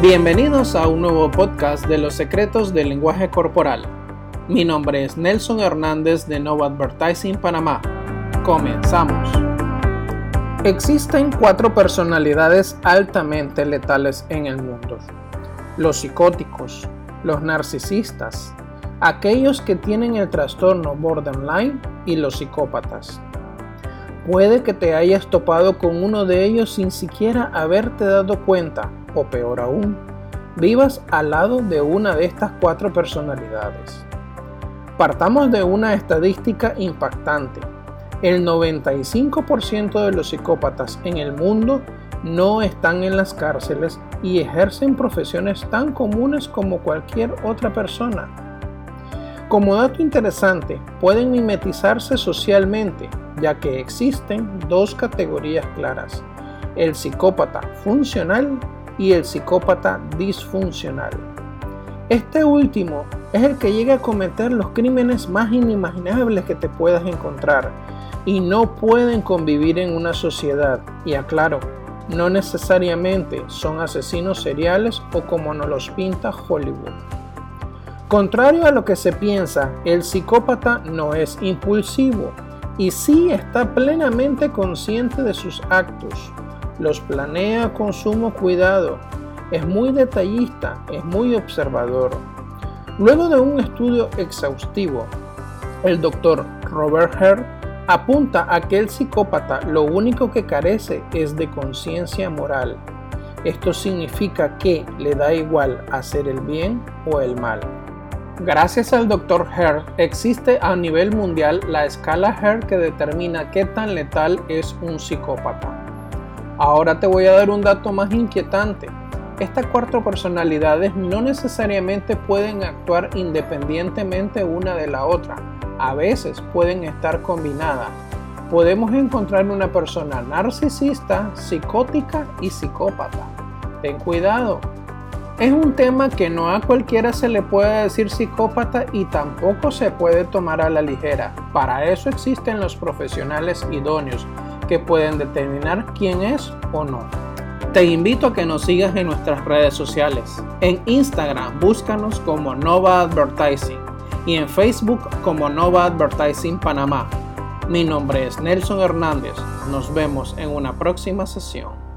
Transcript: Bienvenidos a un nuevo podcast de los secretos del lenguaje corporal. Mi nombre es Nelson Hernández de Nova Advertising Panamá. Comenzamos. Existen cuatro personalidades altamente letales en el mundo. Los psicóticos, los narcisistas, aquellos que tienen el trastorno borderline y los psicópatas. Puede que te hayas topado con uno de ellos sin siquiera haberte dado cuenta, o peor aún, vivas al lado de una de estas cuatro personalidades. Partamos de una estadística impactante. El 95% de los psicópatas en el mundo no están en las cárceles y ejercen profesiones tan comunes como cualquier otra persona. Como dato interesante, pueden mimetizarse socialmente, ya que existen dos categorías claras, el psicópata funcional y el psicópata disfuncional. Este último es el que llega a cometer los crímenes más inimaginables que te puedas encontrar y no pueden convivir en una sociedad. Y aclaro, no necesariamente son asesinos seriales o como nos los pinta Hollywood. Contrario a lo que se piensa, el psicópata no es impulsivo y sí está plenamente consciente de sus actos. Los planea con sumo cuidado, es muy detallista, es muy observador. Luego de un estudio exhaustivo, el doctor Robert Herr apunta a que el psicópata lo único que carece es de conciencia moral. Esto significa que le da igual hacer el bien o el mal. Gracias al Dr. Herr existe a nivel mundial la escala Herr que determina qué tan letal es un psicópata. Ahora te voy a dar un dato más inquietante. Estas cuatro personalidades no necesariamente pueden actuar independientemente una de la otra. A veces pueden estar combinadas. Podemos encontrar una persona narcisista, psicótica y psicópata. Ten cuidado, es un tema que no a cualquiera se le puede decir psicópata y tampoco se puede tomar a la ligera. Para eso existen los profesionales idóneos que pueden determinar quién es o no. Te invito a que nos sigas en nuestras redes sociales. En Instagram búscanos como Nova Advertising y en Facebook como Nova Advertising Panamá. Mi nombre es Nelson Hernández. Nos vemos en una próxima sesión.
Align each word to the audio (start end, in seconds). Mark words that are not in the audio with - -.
Bienvenidos 0.00 0.76
a 0.76 0.86
un 0.86 1.00
nuevo 1.00 1.28
podcast 1.28 1.84
de 1.86 1.98
los 1.98 2.14
secretos 2.14 2.72
del 2.72 2.90
lenguaje 2.90 3.28
corporal. 3.30 3.82
Mi 4.46 4.64
nombre 4.64 5.04
es 5.04 5.16
Nelson 5.16 5.58
Hernández 5.58 6.28
de 6.28 6.38
Nova 6.38 6.66
Advertising 6.66 7.34
Panamá. 7.34 7.82
Comenzamos. 8.44 9.28
Existen 10.62 11.32
cuatro 11.32 11.74
personalidades 11.74 12.78
altamente 12.84 13.66
letales 13.66 14.24
en 14.28 14.46
el 14.46 14.62
mundo. 14.62 14.98
Los 15.76 15.96
psicóticos, 15.96 16.88
los 17.24 17.42
narcisistas, 17.42 18.54
aquellos 19.00 19.60
que 19.60 19.74
tienen 19.74 20.14
el 20.14 20.30
trastorno 20.30 20.94
borderline 20.94 21.80
y 22.06 22.14
los 22.14 22.36
psicópatas. 22.36 23.20
Puede 24.30 24.62
que 24.62 24.74
te 24.74 24.94
hayas 24.94 25.26
topado 25.26 25.76
con 25.76 26.04
uno 26.04 26.24
de 26.24 26.44
ellos 26.44 26.72
sin 26.72 26.92
siquiera 26.92 27.50
haberte 27.52 28.04
dado 28.04 28.44
cuenta, 28.44 28.92
o 29.14 29.24
peor 29.24 29.60
aún, 29.60 29.96
vivas 30.56 31.02
al 31.10 31.30
lado 31.30 31.58
de 31.58 31.80
una 31.80 32.14
de 32.14 32.24
estas 32.24 32.52
cuatro 32.60 32.92
personalidades. 32.92 34.04
Partamos 34.96 35.50
de 35.52 35.62
una 35.62 35.94
estadística 35.94 36.74
impactante. 36.76 37.60
El 38.20 38.44
95% 38.44 40.04
de 40.04 40.12
los 40.12 40.30
psicópatas 40.30 40.98
en 41.04 41.18
el 41.18 41.32
mundo 41.32 41.82
no 42.24 42.62
están 42.62 43.04
en 43.04 43.16
las 43.16 43.32
cárceles 43.32 44.00
y 44.22 44.40
ejercen 44.40 44.96
profesiones 44.96 45.64
tan 45.70 45.92
comunes 45.92 46.48
como 46.48 46.78
cualquier 46.78 47.32
otra 47.44 47.72
persona. 47.72 48.28
Como 49.48 49.76
dato 49.76 50.02
interesante, 50.02 50.80
pueden 51.00 51.30
mimetizarse 51.30 52.18
socialmente, 52.18 53.08
ya 53.40 53.58
que 53.58 53.80
existen 53.80 54.58
dos 54.68 54.94
categorías 54.94 55.64
claras, 55.76 56.22
el 56.76 56.94
psicópata 56.94 57.60
funcional 57.82 58.58
y 58.98 59.12
el 59.12 59.24
psicópata 59.24 60.00
disfuncional. 60.18 61.12
Este 62.08 62.44
último 62.44 63.04
es 63.32 63.42
el 63.42 63.58
que 63.58 63.72
llega 63.72 63.94
a 63.94 64.02
cometer 64.02 64.50
los 64.52 64.68
crímenes 64.70 65.28
más 65.28 65.52
inimaginables 65.52 66.44
que 66.44 66.54
te 66.54 66.68
puedas 66.68 67.06
encontrar 67.06 67.70
y 68.24 68.40
no 68.40 68.74
pueden 68.76 69.22
convivir 69.22 69.78
en 69.78 69.94
una 69.94 70.12
sociedad. 70.12 70.80
Y 71.04 71.14
aclaro, 71.14 71.60
no 72.08 72.30
necesariamente 72.30 73.42
son 73.48 73.80
asesinos 73.80 74.42
seriales 74.42 75.02
o 75.12 75.22
como 75.22 75.52
nos 75.54 75.68
los 75.68 75.90
pinta 75.90 76.30
Hollywood. 76.30 76.92
Contrario 78.08 78.64
a 78.64 78.70
lo 78.70 78.86
que 78.86 78.96
se 78.96 79.12
piensa, 79.12 79.70
el 79.84 80.02
psicópata 80.02 80.78
no 80.78 81.12
es 81.12 81.36
impulsivo 81.42 82.32
y 82.78 82.90
sí 82.90 83.30
está 83.30 83.74
plenamente 83.74 84.50
consciente 84.50 85.22
de 85.22 85.34
sus 85.34 85.60
actos. 85.68 86.32
Los 86.78 87.00
planea 87.00 87.74
con 87.74 87.92
sumo 87.92 88.32
cuidado, 88.32 88.98
es 89.50 89.66
muy 89.66 89.92
detallista, 89.92 90.78
es 90.92 91.04
muy 91.04 91.34
observador. 91.34 92.10
Luego 92.98 93.28
de 93.28 93.40
un 93.40 93.58
estudio 93.58 94.10
exhaustivo, 94.16 95.06
el 95.84 96.00
doctor 96.00 96.44
Robert 96.64 97.14
Herr 97.20 97.44
apunta 97.86 98.46
a 98.48 98.60
que 98.60 98.78
el 98.78 98.90
psicópata 98.90 99.62
lo 99.62 99.82
único 99.82 100.30
que 100.30 100.44
carece 100.44 101.02
es 101.14 101.34
de 101.34 101.50
conciencia 101.50 102.28
moral. 102.28 102.76
Esto 103.44 103.72
significa 103.72 104.58
que 104.58 104.84
le 104.98 105.14
da 105.14 105.32
igual 105.32 105.84
hacer 105.90 106.28
el 106.28 106.40
bien 106.40 106.82
o 107.06 107.20
el 107.20 107.40
mal. 107.40 107.60
Gracias 108.40 108.92
al 108.92 109.08
Dr. 109.08 109.48
Herr 109.56 109.84
existe 109.96 110.58
a 110.60 110.76
nivel 110.76 111.16
mundial 111.16 111.60
la 111.66 111.86
escala 111.86 112.36
Herr 112.40 112.66
que 112.66 112.76
determina 112.76 113.50
qué 113.50 113.64
tan 113.64 113.94
letal 113.94 114.40
es 114.48 114.76
un 114.82 115.00
psicópata. 115.00 115.87
Ahora 116.58 116.98
te 116.98 117.06
voy 117.06 117.26
a 117.26 117.34
dar 117.34 117.50
un 117.50 117.62
dato 117.62 117.92
más 117.92 118.10
inquietante. 118.12 118.88
Estas 119.38 119.66
cuatro 119.66 120.02
personalidades 120.02 120.92
no 120.96 121.22
necesariamente 121.22 122.16
pueden 122.16 122.64
actuar 122.64 123.10
independientemente 123.14 124.42
una 124.42 124.74
de 124.74 124.88
la 124.88 125.04
otra. 125.04 125.36
A 125.78 125.94
veces 125.94 126.42
pueden 126.52 126.82
estar 126.82 127.22
combinadas. 127.22 127.90
Podemos 128.50 128.92
encontrar 128.92 129.48
una 129.48 129.68
persona 129.68 130.20
narcisista, 130.20 131.30
psicótica 131.34 132.26
y 132.40 132.50
psicópata. 132.50 133.20
Ten 133.80 133.96
cuidado, 134.00 134.60
es 135.38 135.52
un 135.52 135.74
tema 135.74 136.08
que 136.08 136.28
no 136.28 136.50
a 136.50 136.60
cualquiera 136.60 137.12
se 137.12 137.28
le 137.28 137.42
puede 137.42 137.84
decir 137.84 138.10
psicópata 138.10 138.86
y 138.92 139.04
tampoco 139.04 139.70
se 139.70 139.92
puede 139.92 140.24
tomar 140.24 140.60
a 140.60 140.68
la 140.68 140.82
ligera. 140.82 141.32
Para 141.52 141.84
eso 141.84 142.08
existen 142.08 142.58
los 142.58 142.74
profesionales 142.74 143.64
idóneos 143.70 144.26
que 144.68 144.78
pueden 144.78 145.18
determinar 145.18 145.84
quién 145.94 146.22
es 146.22 146.52
o 146.72 146.84
no. 146.84 147.00
Te 147.72 147.84
invito 147.84 148.28
a 148.28 148.32
que 148.32 148.46
nos 148.46 148.62
sigas 148.62 148.94
en 148.96 149.08
nuestras 149.08 149.44
redes 149.44 149.74
sociales. 149.74 150.42
En 150.60 150.80
Instagram 150.86 151.58
búscanos 151.58 152.20
como 152.20 152.54
Nova 152.54 153.02
Advertising 153.02 153.80
y 154.26 154.36
en 154.36 154.48
Facebook 154.48 155.00
como 155.22 155.48
Nova 155.48 155.86
Advertising 155.86 156.58
Panamá. 156.58 157.08
Mi 157.68 157.84
nombre 157.84 158.26
es 158.26 158.40
Nelson 158.40 158.80
Hernández. 158.80 159.34
Nos 159.70 159.92
vemos 159.92 160.34
en 160.38 160.48
una 160.48 160.72
próxima 160.72 161.26
sesión. 161.26 161.87